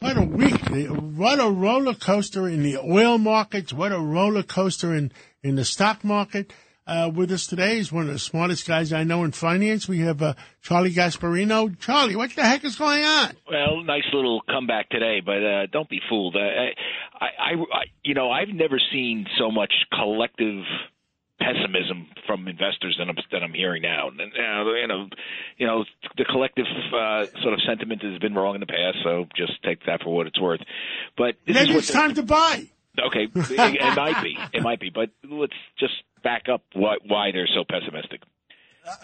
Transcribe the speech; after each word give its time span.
What 0.00 0.16
a 0.16 0.22
week. 0.22 0.60
What 1.16 1.40
a 1.40 1.50
roller 1.50 1.94
coaster 1.94 2.48
in 2.48 2.62
the 2.62 2.78
oil 2.78 3.18
markets. 3.18 3.72
What 3.72 3.90
a 3.90 3.98
roller 3.98 4.44
coaster 4.44 4.94
in, 4.94 5.10
in 5.42 5.56
the 5.56 5.64
stock 5.64 6.04
market. 6.04 6.52
Uh, 6.86 7.10
with 7.12 7.32
us 7.32 7.48
today 7.48 7.78
is 7.78 7.92
one 7.92 8.06
of 8.06 8.12
the 8.12 8.18
smartest 8.18 8.66
guys 8.66 8.92
I 8.92 9.02
know 9.02 9.24
in 9.24 9.32
finance. 9.32 9.88
We 9.88 9.98
have 10.00 10.22
uh, 10.22 10.34
Charlie 10.62 10.94
Gasparino. 10.94 11.76
Charlie, 11.80 12.14
what 12.14 12.34
the 12.34 12.44
heck 12.44 12.64
is 12.64 12.76
going 12.76 13.02
on? 13.02 13.36
Well, 13.50 13.82
nice 13.82 14.04
little 14.12 14.40
comeback 14.48 14.88
today, 14.88 15.20
but 15.20 15.44
uh, 15.44 15.66
don't 15.72 15.90
be 15.90 16.00
fooled. 16.08 16.36
I, 16.36 16.70
I, 17.20 17.54
I, 17.54 17.84
you 18.04 18.14
know, 18.14 18.30
I've 18.30 18.54
never 18.54 18.80
seen 18.92 19.26
so 19.36 19.50
much 19.50 19.72
collective 19.92 20.62
pessimism 21.40 22.08
from 22.26 22.48
investors 22.48 22.96
that 22.98 23.08
I'm 23.08 23.16
that 23.32 23.42
I'm 23.42 23.52
hearing 23.52 23.82
now. 23.82 24.08
And 24.08 24.20
you 24.34 24.86
know, 24.86 25.08
you 25.56 25.66
know, 25.66 25.84
the 26.16 26.24
collective 26.24 26.66
uh, 26.92 27.26
sort 27.42 27.54
of 27.54 27.60
sentiment 27.66 28.02
has 28.02 28.18
been 28.18 28.34
wrong 28.34 28.54
in 28.54 28.60
the 28.60 28.66
past, 28.66 28.98
so 29.04 29.26
just 29.36 29.62
take 29.62 29.84
that 29.86 30.02
for 30.02 30.14
what 30.14 30.26
it's 30.26 30.40
worth. 30.40 30.60
But 31.16 31.36
maybe 31.46 31.74
it's 31.74 31.92
time 31.92 32.14
to 32.14 32.22
buy. 32.22 32.68
Okay, 33.06 33.28
it, 33.34 33.76
it 33.80 33.96
might 33.96 34.22
be, 34.22 34.36
it 34.52 34.62
might 34.62 34.80
be, 34.80 34.90
but 34.90 35.10
let's 35.30 35.52
just 35.78 35.94
back 36.24 36.48
up 36.52 36.62
why, 36.72 36.96
why 37.06 37.30
they're 37.32 37.48
so 37.54 37.64
pessimistic. 37.68 38.22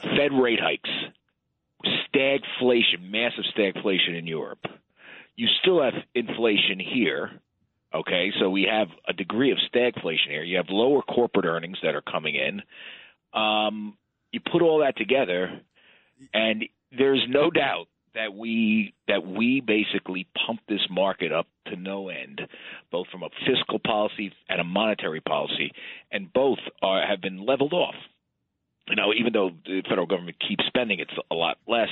Fed 0.03 0.33
rate 0.33 0.59
hikes, 0.61 0.91
stagflation, 2.13 3.11
massive 3.11 3.45
stagflation 3.57 4.19
in 4.19 4.27
Europe. 4.27 4.65
You 5.37 5.49
still 5.61 5.83
have 5.83 5.95
inflation 6.15 6.81
here. 6.81 7.41
Okay, 7.95 8.33
so 8.41 8.51
we 8.51 8.67
have 8.69 8.89
a 9.07 9.13
degree 9.13 9.53
of 9.53 9.59
stagflation 9.73 10.29
here. 10.29 10.43
You 10.43 10.57
have 10.57 10.67
lower 10.69 11.01
corporate 11.03 11.47
earnings 11.47 11.79
that 11.85 11.95
are 11.95 12.03
coming 12.03 12.35
in. 12.35 12.61
Um, 13.39 13.97
you 14.33 14.41
put 14.41 14.63
all 14.63 14.81
that 14.81 14.97
together, 14.97 15.61
and 16.33 16.65
there's 16.97 17.25
no 17.29 17.51
doubt 17.51 17.87
that 18.15 18.35
we 18.35 18.95
that 19.07 19.25
we 19.25 19.61
basically 19.61 20.27
pump 20.47 20.61
this 20.69 20.81
market 20.91 21.31
up 21.31 21.47
to 21.67 21.77
no 21.77 22.09
end, 22.09 22.41
both 22.91 23.07
from 23.13 23.23
a 23.23 23.29
fiscal 23.47 23.79
policy 23.79 24.33
and 24.49 24.61
a 24.61 24.65
monetary 24.65 25.21
policy, 25.21 25.71
and 26.11 26.33
both 26.33 26.59
are 26.83 27.07
have 27.07 27.21
been 27.21 27.47
leveled 27.47 27.73
off. 27.73 27.95
You 28.89 28.97
know, 28.97 29.13
even 29.17 29.33
though 29.33 29.51
the 29.65 29.83
federal 29.89 30.07
government 30.07 30.37
keeps 30.47 30.65
spending, 30.67 30.99
it's 30.99 31.15
a 31.31 31.35
lot 31.35 31.59
less. 31.67 31.89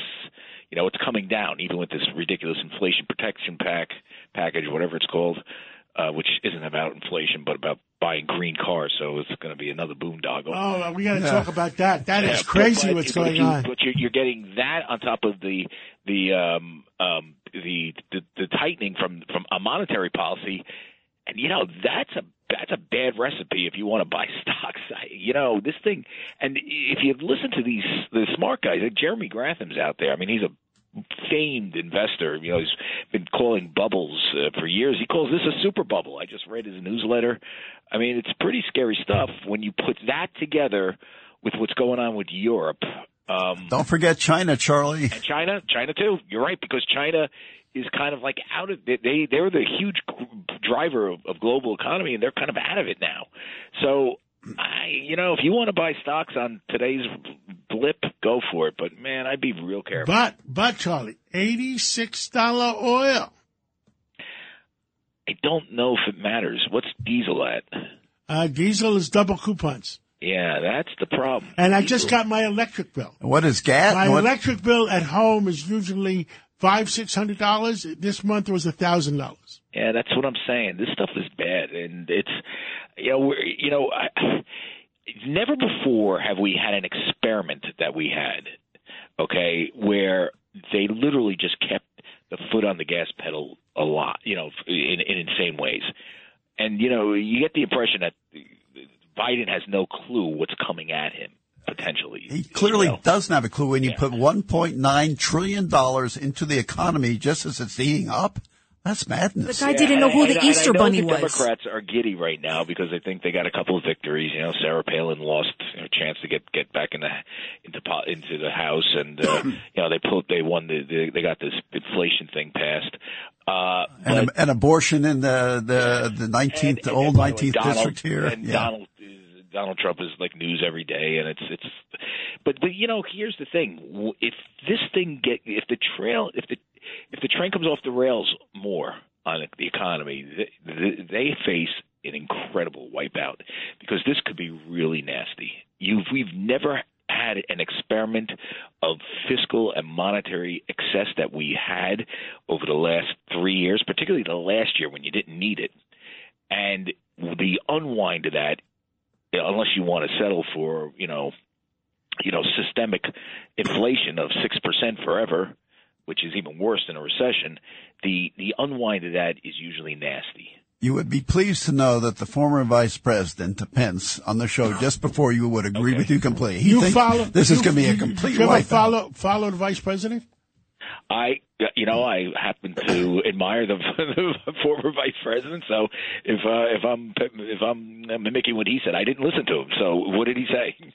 You 0.71 0.77
know, 0.77 0.87
it's 0.89 0.99
coming 1.05 1.29
down, 1.29 1.61
even 1.61 1.77
with 1.77 1.91
this 1.91 2.07
ridiculous 2.17 2.59
inflation 2.61 3.07
protection 3.09 3.57
pack 3.57 3.89
package, 4.35 4.65
whatever 4.69 4.97
it's 4.97 5.07
called 5.07 5.39
uh, 5.97 6.11
which 6.11 6.29
isn't 6.43 6.65
about 6.65 6.95
inflation, 6.95 7.45
but 7.45 7.57
about 7.57 7.79
buying 8.01 8.27
green 8.27 8.57
cars. 8.57 8.95
So 8.99 9.19
it's 9.19 9.31
going 9.41 9.55
to 9.55 9.59
be 9.59 9.71
another 9.71 9.95
boondoggle. 9.95 10.53
Oh, 10.55 10.93
we 10.93 11.05
got 11.05 11.15
to 11.15 11.21
yeah. 11.21 11.31
talk 11.31 11.49
about 11.49 11.77
that. 11.77 12.07
That 12.07 12.25
yeah, 12.25 12.33
is 12.33 12.43
crazy. 12.43 12.89
But, 12.89 12.97
what's 12.97 13.13
going 13.13 13.37
you, 13.37 13.43
on? 13.43 13.63
But 13.63 13.81
you're, 13.81 13.95
you're 13.97 14.11
getting 14.11 14.55
that 14.57 14.81
on 14.89 15.01
top 15.01 15.21
of 15.25 15.41
the 15.41 15.67
the 16.07 16.33
um, 16.33 16.85
um, 16.99 17.35
the, 17.53 17.95
the 18.11 18.21
the 18.37 18.47
tightening 18.47 18.97
from 18.99 19.23
from 19.31 19.45
a 19.51 19.61
monetary 19.61 20.11
policy, 20.11 20.65
and 21.27 21.39
you 21.39 21.49
know 21.49 21.67
that's 21.67 22.13
a 22.17 22.23
that's 22.49 22.73
a 22.73 22.77
bad 22.77 23.19
recipe 23.19 23.67
if 23.67 23.75
you 23.77 23.87
want 23.87 24.03
to 24.03 24.09
buy 24.09 24.27
stocks. 24.43 24.81
You 25.11 25.35
know 25.35 25.61
this 25.63 25.75
thing, 25.85 26.05
and 26.41 26.57
if 26.57 26.99
you 27.03 27.15
listen 27.21 27.51
to 27.53 27.63
these 27.63 27.85
the 28.13 28.27
smart 28.37 28.63
guys, 28.63 28.79
like 28.83 28.95
Jeremy 28.95 29.29
Grantham 29.29 29.71
out 29.81 29.97
there. 29.99 30.13
I 30.13 30.17
mean, 30.17 30.29
he's 30.29 30.43
a 30.43 30.53
famed 31.31 31.77
investor. 31.77 32.37
You 32.37 32.53
know, 32.53 32.59
he's 32.59 32.69
been 33.13 33.27
calling 33.27 33.73
bubbles 33.75 34.19
uh, 34.35 34.51
for 34.59 34.67
years. 34.67 34.97
He 34.99 35.07
calls 35.07 35.31
this 35.31 35.41
a 35.41 35.63
super 35.63 35.85
bubble. 35.85 36.19
I 36.19 36.27
just 36.27 36.47
read 36.47 36.67
his 36.67 36.83
newsletter. 36.83 37.39
I 37.91 37.99
mean, 37.99 38.17
it's 38.19 38.33
pretty 38.41 38.63
scary 38.69 38.99
stuff 39.03 39.31
when 39.47 39.63
you 39.63 39.73
put 39.73 39.99
that 40.07 40.29
together 40.39 40.97
with 41.43 41.55
what's 41.57 41.75
going 41.75 41.99
on 41.99 42.15
with 42.15 42.29
Europe. 42.31 42.83
Um, 43.29 43.67
Don't 43.71 43.87
forget 43.87 44.19
China, 44.19 44.57
Charlie. 44.57 45.05
And 45.05 45.23
China, 45.23 45.63
China 45.69 45.95
too. 45.95 46.19
You're 46.29 46.43
right 46.43 46.59
because 46.61 46.85
China 46.93 47.29
is 47.75 47.85
kind 47.97 48.15
of 48.15 48.21
like 48.21 48.37
out 48.55 48.71
of 48.71 48.81
they 48.87 48.99
they 49.03 49.27
they're 49.31 49.51
the 49.51 49.65
huge 49.79 49.97
driver 50.63 51.09
of, 51.09 51.21
of 51.27 51.41
global 51.41 51.75
economy 51.75 52.15
and 52.15 52.23
they're 52.23 52.33
kind 52.33 52.51
of 52.51 52.57
out 52.57 52.79
of 52.79 52.87
it 52.87 52.99
now. 53.01 53.27
So 53.83 54.17
I, 54.59 54.89
you 55.03 55.17
know, 55.17 55.35
if 55.35 55.41
you 55.43 55.53
want 55.53 55.69
to 55.69 55.73
buy 55.73 55.93
stocks 56.03 56.35
on 56.37 56.61
today's 56.69 57.07
blip, 57.71 58.03
go 58.23 58.41
for 58.51 58.69
it. 58.69 58.75
But 58.79 58.99
man, 58.99 59.27
I'd 59.27 59.41
be 59.41 59.53
real 59.53 59.83
careful. 59.83 60.15
But, 60.15 60.37
but 60.47 60.79
Charlie, 60.79 61.19
eighty-six 61.33 62.29
dollar 62.29 62.75
oil. 62.83 63.33
I 65.29 65.33
don't 65.43 65.73
know 65.73 65.95
if 65.95 66.15
it 66.15 66.21
matters. 66.21 66.67
What's 66.71 66.89
diesel 67.05 67.47
at? 67.47 67.63
Uh, 68.29 68.47
diesel 68.49 68.97
is 68.97 69.09
double 69.09 69.37
coupons. 69.37 70.01
Yeah, 70.21 70.61
that's 70.61 70.89
the 71.01 71.07
problem. 71.07 71.53
And 71.57 71.75
I 71.75 71.83
just 71.83 72.09
got 72.09 72.29
my 72.29 72.45
electric 72.45 72.93
bill. 72.95 73.15
What 73.21 73.45
is 73.45 73.61
gas? 73.61 73.95
My 73.95 74.09
what? 74.09 74.21
electric 74.21 74.63
bill 74.63 74.89
at 74.89 75.03
home 75.03 75.49
is 75.49 75.69
usually 75.69 76.29
five, 76.59 76.89
six 76.89 77.15
hundred 77.15 77.39
dollars. 77.39 77.85
This 77.99 78.23
month 78.23 78.49
it 78.49 78.53
was 78.53 78.65
a 78.65 78.73
thousand 78.73 79.17
dollars. 79.17 79.61
Yeah, 79.75 79.91
that's 79.93 80.15
what 80.15 80.25
I'm 80.25 80.37
saying. 80.47 80.77
This 80.79 80.89
stuff 80.93 81.11
is 81.17 81.25
bad, 81.37 81.71
and 81.71 82.09
it's 82.09 82.31
you 82.97 83.11
know 83.11 83.19
we're, 83.19 83.45
you 83.45 83.71
know 83.71 83.91
I, 83.91 84.45
never 85.27 85.57
before 85.57 86.21
have 86.21 86.39
we 86.39 86.59
had 86.63 86.75
an 86.75 86.85
experiment 86.85 87.65
that 87.79 87.95
we 87.95 88.09
had, 88.15 88.45
okay, 89.19 89.71
where 89.75 90.31
they 90.73 90.89
literally 90.89 91.37
just 91.39 91.57
kept 91.61 91.85
the 92.31 92.39
foot 92.51 92.65
on 92.65 92.79
the 92.79 92.85
gas 92.85 93.09
pedal 93.19 93.59
a 93.77 93.83
lot, 93.83 94.21
you 94.25 94.37
know, 94.37 94.51
in, 94.67 95.01
in 95.07 95.27
insane 95.29 95.57
ways, 95.59 95.83
and 96.59 96.81
you 96.81 96.91
know 96.91 97.15
you 97.15 97.41
get 97.41 97.53
the 97.55 97.63
impression 97.63 98.01
that 98.01 98.15
Biden 99.17 99.49
has 99.49 99.63
no 99.69 99.87
clue 99.87 100.37
what's 100.37 100.55
coming 100.67 100.93
at 100.93 101.13
him 101.13 101.31
potentially. 101.67 102.27
He 102.29 102.43
clearly 102.43 102.87
you 102.87 102.93
know? 102.93 103.01
doesn't 103.03 103.33
have 103.33 103.45
a 103.45 103.49
clue 103.49 103.69
when 103.69 103.83
you 103.85 103.91
Yeah. 103.91 103.97
put 103.97 104.13
1.9 104.13 105.19
trillion 105.19 105.69
dollars 105.69 106.17
into 106.17 106.45
the 106.45 106.59
economy 106.59 107.17
just 107.17 107.47
as 107.47 107.61
it's 107.61 107.79
eating 107.79 108.09
up. 108.09 108.41
That's 108.85 109.07
madness. 109.07 109.61
The 109.61 109.65
guy 109.67 109.73
didn't 109.75 110.01
know 110.01 110.11
who 110.11 110.23
and- 110.23 110.31
the 110.33 110.39
and 110.39 110.45
I 110.47 110.51
Easter 110.51 110.73
know 110.73 110.81
Bunny 110.81 111.01
the 111.03 111.07
was. 111.07 111.17
Democrats 111.19 111.63
are 111.73 111.81
giddy 111.81 112.17
right 112.17 112.41
now 112.41 112.65
because 112.65 112.91
they 112.91 112.99
think 112.99 113.23
they 113.23 113.31
got 113.31 113.47
a 113.47 113.51
couple 113.53 113.77
of 113.77 113.85
victories. 113.85 114.33
You 114.35 114.43
know, 114.43 114.53
Sarah 114.61 114.83
Palin 114.83 115.21
lost 115.21 115.53
you 115.75 115.81
know, 115.81 115.87
a 115.87 115.89
chance 115.89 116.19
to 116.23 116.29
get 116.29 116.51
get 116.53 116.73
back 116.73 116.89
in 116.93 117.01
the 117.01 117.09
into 117.65 117.81
into 118.09 118.39
the 118.39 118.51
House, 118.51 118.89
and 118.97 119.25
uh, 119.25 119.43
you 119.45 119.53
know 119.77 119.89
they 119.89 120.01
pulled 120.01 120.25
they 120.29 120.43
won 120.43 120.67
the, 120.67 120.81
the 120.89 121.11
they 121.15 121.23
got 121.23 121.39
this 121.39 121.55
inflation 121.73 122.29
thing 122.35 122.51
passed. 122.55 122.97
Uh, 123.47 123.87
and, 124.05 124.27
but- 124.27 124.39
an 124.39 124.51
abortion 124.51 125.05
in 125.05 125.21
the 125.21 125.63
the 125.65 126.13
the 126.17 126.27
19th 126.27 126.83
the 126.83 126.93
old 126.93 127.09
and 127.09 127.17
by 127.17 127.31
the 127.31 127.35
way, 127.37 127.51
19th 127.53 127.65
district 127.75 128.01
here. 128.01 128.25
And 128.27 128.45
Yeah. 128.45 128.53
Donald 128.55 128.89
Donald 129.53 129.79
Trump 129.79 130.01
is 130.01 130.09
like 130.19 130.37
news 130.37 130.63
every 130.67 130.85
day, 130.85 131.19
and 131.19 131.29
it's 131.29 131.43
it's. 131.51 131.67
But 132.45 132.61
but 132.61 132.75
you 132.75 132.87
know, 132.87 133.03
here's 133.11 133.37
the 133.39 133.47
thing: 133.51 134.15
if 134.21 134.35
this 134.69 134.81
thing 134.95 135.21
get 135.23 135.41
if 135.45 135.65
the 135.69 135.79
trail 135.97 136.31
if 136.35 136.47
the 136.49 136.57
if 137.11 137.21
the 137.21 137.29
train 137.29 137.51
comes 137.51 137.67
off 137.67 137.79
the 137.85 137.91
rails 137.91 138.35
more 138.55 138.95
on 139.25 139.41
the 139.59 139.67
economy, 139.67 140.27
they, 140.67 141.05
they 141.11 141.37
face 141.47 141.69
an 142.05 142.15
incredible 142.15 142.91
wipeout 142.95 143.37
because 143.81 144.01
this 144.07 144.21
could 144.25 144.37
be 144.37 144.51
really 144.69 145.03
nasty. 145.03 145.53
You've 145.79 146.07
we've 146.13 146.35
never 146.35 146.83
had 147.09 147.39
an 147.49 147.61
experiment 147.61 148.33
of 148.83 148.97
fiscal 149.29 149.73
and 149.75 149.87
monetary 149.87 150.65
excess 150.69 151.09
that 151.17 151.33
we 151.33 151.59
had 151.59 152.07
over 152.49 152.65
the 152.67 152.73
last 152.73 153.15
three 153.33 153.55
years, 153.55 153.83
particularly 153.87 154.25
the 154.27 154.35
last 154.35 154.81
year 154.81 154.91
when 154.91 155.05
you 155.05 155.11
didn't 155.11 155.39
need 155.39 155.59
it. 155.59 155.71
And 156.51 156.93
the 157.19 157.61
unwind 157.69 158.27
of 158.27 158.33
that, 158.33 158.57
unless 159.33 159.69
you 159.77 159.83
want 159.83 160.09
to 160.11 160.17
settle 160.19 160.45
for, 160.55 160.93
you 160.97 161.07
know, 161.07 161.33
you 162.23 162.31
know, 162.33 162.43
systemic 162.57 163.03
inflation 163.57 164.19
of 164.19 164.31
six 164.43 164.59
percent 164.61 164.99
forever, 165.05 165.55
which 166.05 166.25
is 166.25 166.33
even 166.37 166.59
worse 166.59 166.83
than 166.87 166.97
a 166.97 167.01
recession, 167.01 167.59
the 168.03 168.33
the 168.37 168.55
unwind 168.59 169.05
of 169.05 169.13
that 169.15 169.37
is 169.45 169.55
usually 169.59 169.95
nasty. 169.95 170.51
You 170.81 170.95
would 170.95 171.09
be 171.09 171.21
pleased 171.21 171.65
to 171.67 171.73
know 171.73 172.01
that 172.01 172.17
the 172.17 172.27
former 172.27 172.65
Vice 172.65 172.97
President 172.99 173.63
Pence 173.73 174.19
on 174.27 174.39
the 174.39 174.49
show 174.49 174.73
just 174.81 175.01
before 175.01 175.31
you 175.31 175.49
would 175.49 175.65
agree 175.65 175.93
Okay. 175.93 175.99
with 175.99 176.11
you 176.11 176.19
completely. 176.19 176.59
He 176.61 176.71
You 176.71 176.91
follow. 176.91 177.25
this 177.25 177.53
is 177.53 177.63
going 177.63 177.77
to 177.77 177.83
be 177.83 177.89
a 177.89 177.97
complete 177.97 178.35
You 178.35 178.43
ever 178.43 178.55
wipeout. 178.61 178.65
follow 178.65 179.11
follow 179.15 179.51
the 179.53 179.57
vice 179.57 179.79
president? 179.79 180.25
I, 181.13 181.41
you 181.77 181.87
know, 181.87 182.03
I 182.03 182.29
happen 182.41 182.75
to 182.75 183.23
admire 183.29 183.67
the, 183.67 183.77
the 183.99 184.53
former 184.63 184.93
vice 184.93 185.15
president. 185.23 185.65
So 185.69 185.89
if 186.25 186.41
uh, 186.45 186.75
if 186.77 186.85
I'm 186.85 187.13
if 187.19 187.61
I'm 187.61 188.23
mimicking 188.23 188.57
what 188.57 188.67
he 188.67 188.81
said, 188.85 188.95
I 188.95 189.05
didn't 189.05 189.25
listen 189.25 189.45
to 189.47 189.61
him. 189.61 189.69
So 189.79 189.97
what 189.97 190.25
did 190.25 190.37
he 190.37 190.47
say? 190.47 190.95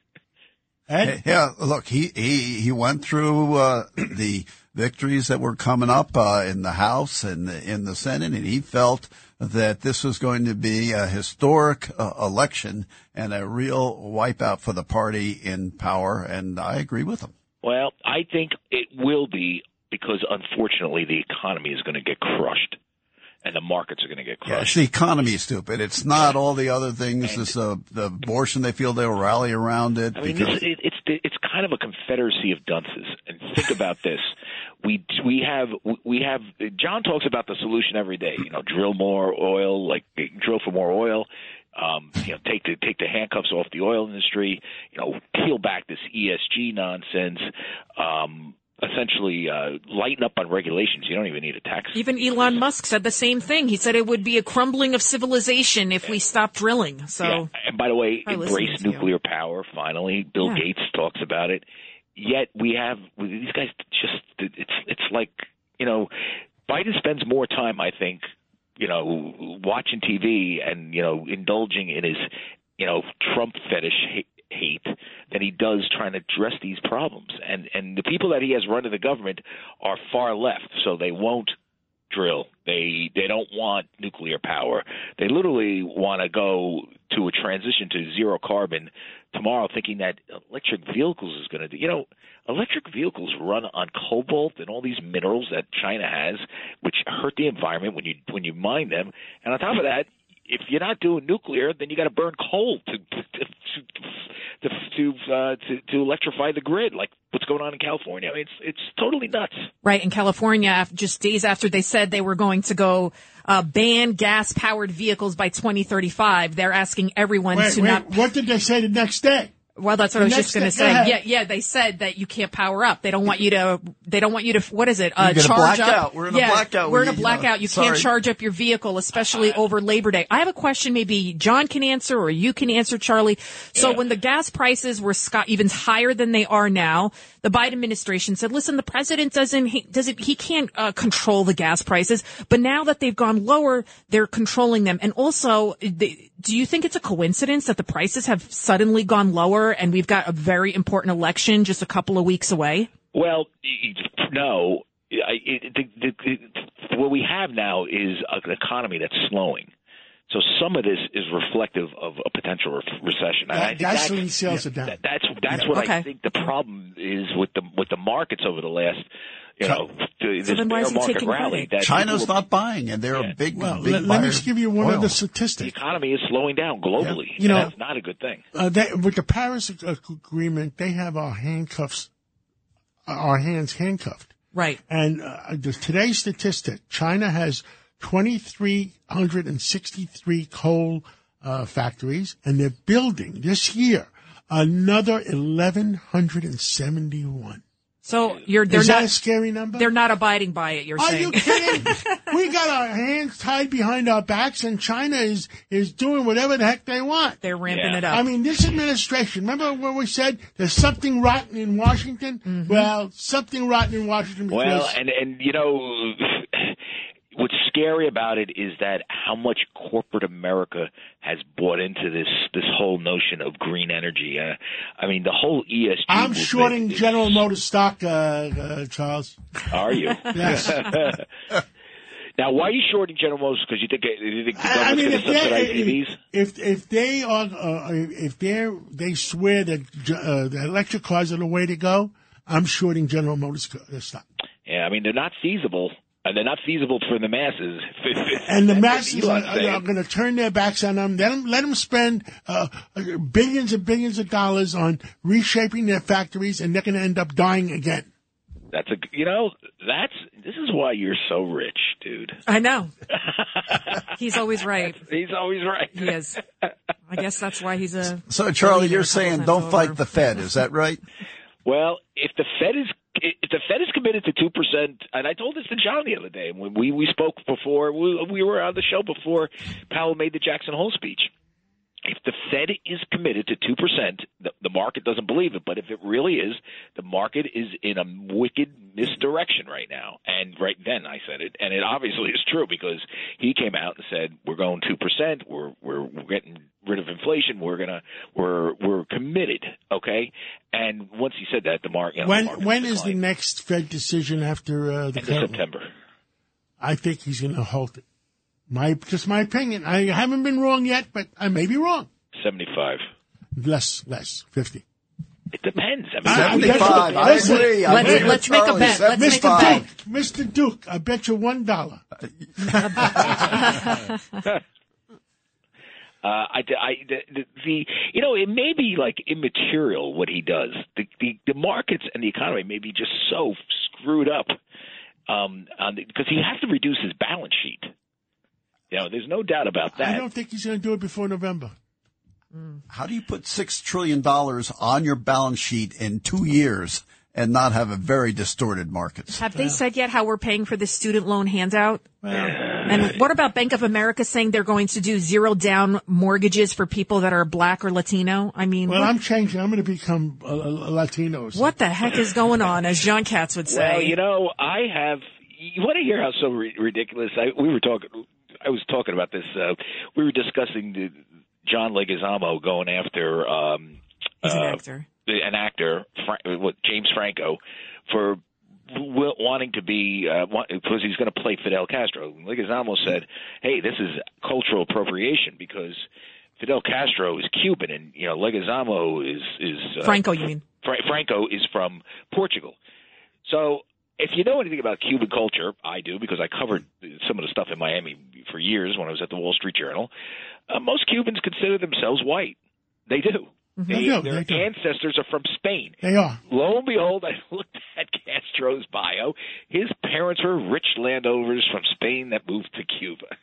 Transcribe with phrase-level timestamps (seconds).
[0.89, 1.23] Ed?
[1.25, 6.43] Yeah, look, he he he went through uh, the victories that were coming up uh,
[6.47, 9.09] in the House and in the Senate, and he felt
[9.39, 14.73] that this was going to be a historic uh, election and a real wipeout for
[14.73, 16.23] the party in power.
[16.23, 17.33] And I agree with him.
[17.61, 22.75] Well, I think it will be because unfortunately the economy is going to get crushed
[23.45, 24.63] and the markets are going to get Yeah, crushed.
[24.63, 25.79] it's the economy, is stupid.
[25.79, 27.35] It's not all the other things.
[27.35, 28.61] This uh, the abortion.
[28.63, 31.71] They feel they'll rally around it I mean, because this, it, it's it's kind of
[31.71, 33.05] a confederacy of dunces.
[33.27, 34.19] And think about this:
[34.83, 35.69] we we have
[36.03, 36.41] we have
[36.77, 38.35] John talks about the solution every day.
[38.37, 40.03] You know, drill more oil, like
[40.43, 41.25] drill for more oil.
[41.79, 44.59] Um, you know, take the take the handcuffs off the oil industry.
[44.91, 47.39] You know, peel back this ESG nonsense.
[47.97, 51.05] Um, essentially, uh, lighten up on regulations.
[51.09, 51.89] You don't even need a tax.
[51.95, 53.67] Even Elon Musk said the same thing.
[53.67, 57.07] He said it would be a crumbling of civilization if we stopped drilling.
[57.07, 57.45] So Yeah.
[57.67, 58.91] And by the way, embrace to you.
[58.91, 59.63] nuclear power.
[59.73, 60.63] Finally, Bill Yeah.
[60.63, 61.63] Gates talks about it.
[62.15, 63.69] Yet we have these guys.
[63.91, 65.31] Just it's it's like
[65.79, 66.09] you know,
[66.69, 68.21] Biden spends more time, I think,
[68.77, 72.17] you know, watching TV and you know, indulging in his
[72.77, 73.01] you know
[73.33, 74.85] Trump fetish hate,
[75.31, 77.29] than he does trying to address these problems.
[77.47, 79.41] And and the people that he has run to the government
[79.81, 81.49] are far left, so they won't
[82.11, 82.45] drill.
[82.65, 84.83] They they don't want nuclear power.
[85.19, 86.81] They literally want to go
[87.15, 88.89] to a transition to zero carbon
[89.33, 91.77] tomorrow, thinking that electric vehicles is going to do.
[91.77, 92.05] You know,
[92.47, 96.35] electric vehicles run on cobalt and all these minerals that China has,
[96.81, 99.11] which hurt the environment when you when you mine them.
[99.43, 100.05] And on top of that,
[100.45, 103.45] if you're not doing nuclear, then you got to burn coal to to
[104.97, 108.29] to to, uh, to to electrify the grid, like what's going on in California.
[108.29, 109.53] I mean, it's it's totally nuts.
[109.83, 113.13] right in California, af- just days after they said they were going to go
[113.45, 118.09] uh, ban gas powered vehicles by 2035, they're asking everyone Wait, to wait, not.
[118.17, 119.51] what did they say the next day?
[119.77, 120.91] Well, that's what I was just going to say.
[120.91, 121.03] go.
[121.03, 121.43] Yeah, yeah.
[121.43, 123.01] They said that you can't power up.
[123.01, 123.79] They don't want you to.
[124.05, 124.59] They don't want you to.
[124.75, 125.13] What is it?
[125.15, 126.05] Uh, You get charge blackout.
[126.05, 126.15] up.
[126.15, 126.91] We're in a yeah, blackout.
[126.91, 127.61] We're in a blackout.
[127.61, 127.87] You sorry.
[127.87, 130.25] can't charge up your vehicle, especially over Labor Day.
[130.29, 130.93] I have a question.
[130.93, 133.37] Maybe John can answer, or you can answer, Charlie.
[133.73, 137.73] So when the gas prices were sky, even higher than they are now, the Biden
[137.73, 139.67] administration said, "Listen, the president doesn't.
[139.67, 140.19] He doesn't.
[140.19, 142.23] He can't uh, control the gas prices.
[142.49, 144.99] But now that they've gone lower, they're controlling them.
[145.01, 149.33] And also, they, do you think it's a coincidence that the prices have suddenly gone
[149.33, 152.89] lower, and we've got a very important election just a couple of weeks away?
[153.13, 154.83] Well, y- y- no.
[155.11, 156.37] I, it, the, the,
[156.91, 159.71] the, what we have now is an economy that's slowing.
[160.31, 163.49] So some of this is reflective of a potential re- recession.
[163.49, 164.87] And I think Gasoline that's- sales are down.
[164.87, 165.69] that- that's that's Yeah.
[165.69, 165.95] what Okay.
[165.97, 168.99] I think the problem is with the with the markets over the last,
[169.59, 169.89] you know,
[170.19, 171.67] the, this bear market rally.
[171.71, 173.31] That China's people- not buying, and they're Yeah.
[173.31, 174.99] a big, Well, big let, let me just give you one of one oil.
[174.99, 177.27] other the economy is slowing down globally.
[177.37, 178.43] You know- that's not a good thing.
[178.53, 182.09] Uh, they, with the Paris agreement, they have our handcuffs,
[183.07, 184.33] uh, our hands handcuffed.
[184.53, 184.79] Right.
[184.89, 187.63] And uh, today's statistic, China has
[188.01, 191.03] 2,363 coal
[191.43, 194.07] uh, factories, and they're building this year
[194.49, 197.63] another 1,171.
[198.07, 199.77] So you're they're Is that a scary number?
[199.79, 200.85] they're not abiding by it.
[200.85, 201.85] You're Are saying Are you kidding?
[202.33, 206.65] we got our hands tied behind our backs, and China is is doing whatever the
[206.65, 207.41] heck they want.
[207.41, 207.97] they're ramping Yeah.
[207.97, 208.17] it up.
[208.17, 212.39] I mean, this administration, remember when we said there's something rotten in Washington?
[212.39, 212.67] Mm-hmm.
[212.71, 216.13] Well, something rotten in Washington because Well, and and you know,
[217.37, 220.85] what's scary about it is that how much corporate America
[221.19, 224.37] has bought into this this whole notion of green energy.
[224.39, 224.55] Uh,
[224.99, 226.05] I mean, the whole ESG.
[226.09, 229.37] I'm shorting is- General Motors stock, uh, uh, Charles.
[229.71, 230.11] Are you?
[230.35, 230.67] Yes.
[232.37, 233.65] now, why are you shorting General Motors?
[233.67, 236.17] Because you think you think the I government's mean, going if to subsidize EVs?
[236.33, 241.37] if if they are uh, if they they swear that uh, the electric cars are
[241.37, 242.11] the way to go,
[242.47, 244.25] I'm shorting General Motors uh, stock.
[244.65, 245.91] Yeah, I mean they're not feasible,
[246.27, 247.81] and they're not feasible for the masses.
[248.49, 251.17] And the masses are, are going to turn their backs on them.
[251.17, 252.67] Let them, let them spend uh,
[253.31, 257.35] billions and billions of dollars on reshaping their factories, and they're going to end up
[257.35, 258.11] dying again.
[258.71, 259.51] That's a you know
[259.87, 262.31] that's this is why you're so rich, dude.
[262.45, 262.89] I know.
[264.19, 264.95] He's always right.
[265.09, 265.89] He's always right.
[265.93, 266.37] He is.
[266.61, 268.21] I guess that's why he's a.
[268.27, 269.71] So, Charlie, you're saying don't over.
[269.71, 270.39] fight the Fed.
[270.39, 270.99] Is that right?
[271.65, 272.87] Well, if the Fed is
[273.21, 276.17] if the Fed is committed to two percent, and I told this to John the
[276.17, 279.49] other day when we we spoke before we, we were on the show before
[279.89, 281.21] Powell made the Jackson Hole speech.
[282.07, 285.63] If the Fed is committed to two percent, the, the market doesn't believe it.
[285.65, 286.55] But if it really is,
[286.95, 290.17] the market is in a wicked misdirection right now.
[290.25, 293.01] And right then I said it, and it obviously is true because
[293.39, 295.43] he came out and said we're going two percent.
[295.49, 297.59] We're we're we're getting rid of inflation.
[297.59, 298.01] We're gonna
[298.35, 299.63] we're we're committed.
[299.91, 300.31] Okay,
[300.73, 302.17] and once he said that, the market.
[302.17, 305.21] You know, when the market when is the next Fed decision after uh, the?
[305.21, 305.81] September?
[306.79, 308.05] I think he's going to halt it.
[308.69, 309.85] My just my opinion.
[309.85, 312.09] I haven't been wrong yet, but I may be wrong.
[312.43, 312.99] Seventy five.
[313.55, 314.83] Less, less, fifty.
[315.53, 316.07] It depends.
[316.11, 317.15] I mean, I- I- 75.
[317.15, 317.85] I Listen, agree.
[317.85, 318.99] I let's- agree with let's make a bet.
[318.99, 319.83] Let's make a bet.
[320.09, 320.53] Mr.
[320.53, 322.01] Duke, I bet you one dollar.
[326.23, 330.41] Uh, I, I, the, the, the, you know, it may be like immaterial what he
[330.41, 330.71] does.
[330.97, 333.53] The, the, the markets and the economy may be just so
[333.85, 334.47] screwed up
[335.29, 337.79] um, because he has to reduce his balance sheet.
[338.91, 340.15] You know, there's no doubt about that.
[340.15, 341.71] I don't think he's going to do it before November.
[342.55, 342.81] Mm.
[342.87, 347.03] How do you put six trillion dollars on your balance sheet in two years
[347.35, 349.29] and not have a very distorted market?
[349.37, 352.01] Have they said yet how we're paying for the student loan handout?
[352.23, 356.71] Well, And what about Bank of America saying they're going to do zero down mortgages
[356.73, 358.53] for people that are black or Latino?
[358.55, 359.59] I mean, well, what, I'm changing.
[359.59, 361.47] I'm going to become a, a Latino.
[361.47, 363.89] or what the heck is going on, as John Katz would say?
[363.97, 365.19] Well, you know, I have.
[365.59, 367.31] You want to hear how so ri- ridiculous?
[367.35, 368.09] I we were talking.
[368.67, 369.45] I was talking about this.
[369.55, 369.75] Uh,
[370.15, 371.09] we were discussing the,
[371.65, 373.99] John Leguizamo going after um,
[374.43, 375.07] He's an uh, actor.
[375.27, 377.57] an actor, Fra- what, James Franco,
[378.11, 378.35] for
[378.93, 382.31] w- wanting to be uh, want, because he's going to play Fidel Castro.
[382.33, 383.25] Leguizamo said,
[383.61, 384.09] "Hey, this is
[384.41, 385.95] cultural appropriation because."
[386.59, 390.61] Fidel Castro is Cuban, and you know Leguizamo is is uh, Franco, you mean?
[390.83, 392.01] Fra- Franco is from
[392.33, 392.73] Portugal.
[393.51, 393.81] So
[394.19, 396.85] if you know anything about Cuban culture, I do because I covered
[397.27, 398.17] some of the stuff in Miami
[398.51, 400.09] for years when I was at the Wall Street Journal.
[400.69, 402.57] Uh, most Cubans consider themselves white.
[403.09, 403.47] They do.
[403.77, 403.91] Mm-hmm.
[403.91, 404.55] They do, their they do.
[404.55, 405.93] ancestors are from Spain.
[406.01, 406.39] They are.
[406.51, 409.33] Lo and behold, I looked at Castro's bio.
[409.69, 413.25] His parents were rich landowners from Spain that moved to Cuba.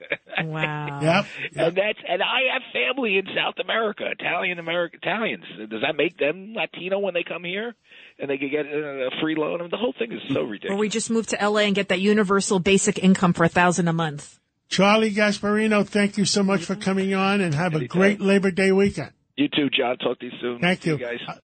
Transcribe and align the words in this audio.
Wow. 0.45 1.01
Yep. 1.01 1.27
yep. 1.53 1.69
And 1.69 1.77
that's 1.77 1.99
and 2.09 2.21
I 2.21 2.53
have 2.53 2.63
family 2.73 3.19
in 3.19 3.25
South 3.37 3.55
America, 3.63 4.05
Italian 4.11 4.59
American 4.59 4.99
Italians. 5.01 5.45
Does 5.71 5.81
that 5.83 5.97
make 5.97 6.19
them 6.19 6.55
Latino 6.55 6.99
when 6.99 7.15
they 7.15 7.23
come 7.23 7.45
here 7.45 7.73
and 8.19 8.29
they 8.29 8.37
could 8.37 8.51
get 8.51 8.67
uh, 8.67 9.07
a 9.07 9.11
free 9.23 9.37
loan? 9.37 9.61
I 9.61 9.63
mean, 9.63 9.71
the 9.71 9.77
whole 9.77 9.95
thing 9.97 10.11
is 10.11 10.21
so 10.31 10.41
mm. 10.41 10.51
ridiculous. 10.51 10.77
Or 10.77 10.79
we 10.79 10.89
just 10.89 11.09
move 11.09 11.29
to 11.29 11.37
LA 11.41 11.61
and 11.61 11.75
get 11.75 11.89
that 11.89 12.01
universal 12.01 12.59
basic 12.59 12.99
income 12.99 13.33
for 13.33 13.45
a 13.45 13.49
thousand 13.49 13.87
a 13.87 13.93
month. 13.93 14.41
Charlie 14.69 15.13
Gasparino, 15.13 15.87
thank 15.87 16.19
you 16.19 16.25
so 16.25 16.43
much 16.43 16.65
for 16.65 16.75
coming 16.75 17.15
on 17.15 17.41
and 17.41 17.55
have 17.55 17.75
a 17.75 17.87
great 17.87 18.21
Labor 18.21 18.51
Day 18.51 18.73
weekend. 18.73 19.13
You 19.37 19.49
too, 19.49 19.69
John. 19.71 19.99
Talk 19.99 20.21
to 20.21 20.27
you 20.27 20.33
soon. 20.41 20.61
Thank 20.61 20.83
See 20.83 20.91
you. 20.91 20.99
guys. 20.99 21.19
Uh, 21.27 21.35